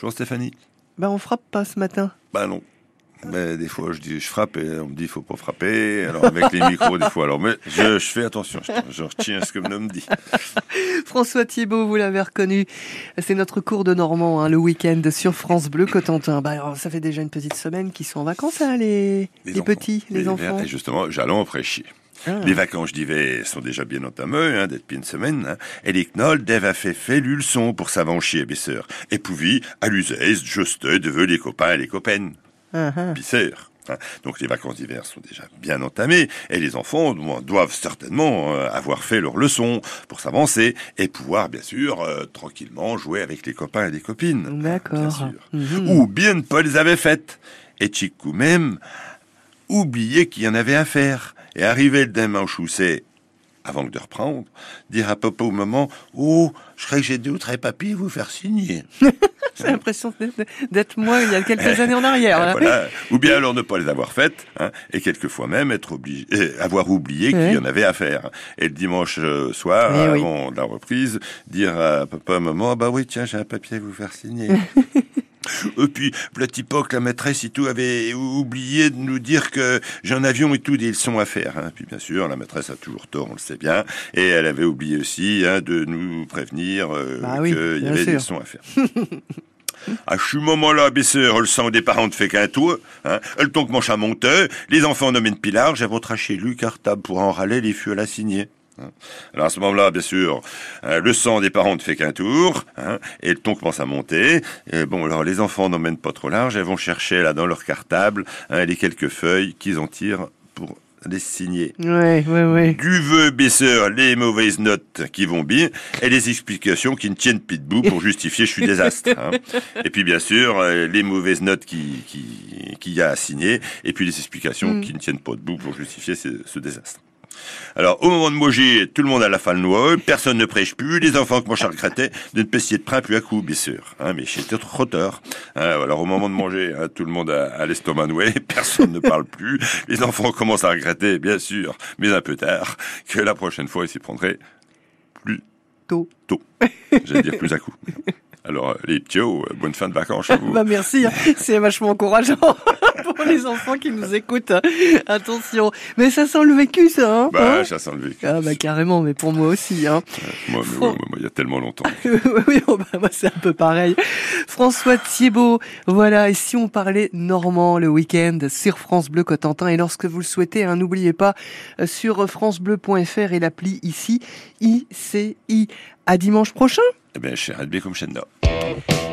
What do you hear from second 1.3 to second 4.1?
pas ce matin. Bah non. Mais des fois, je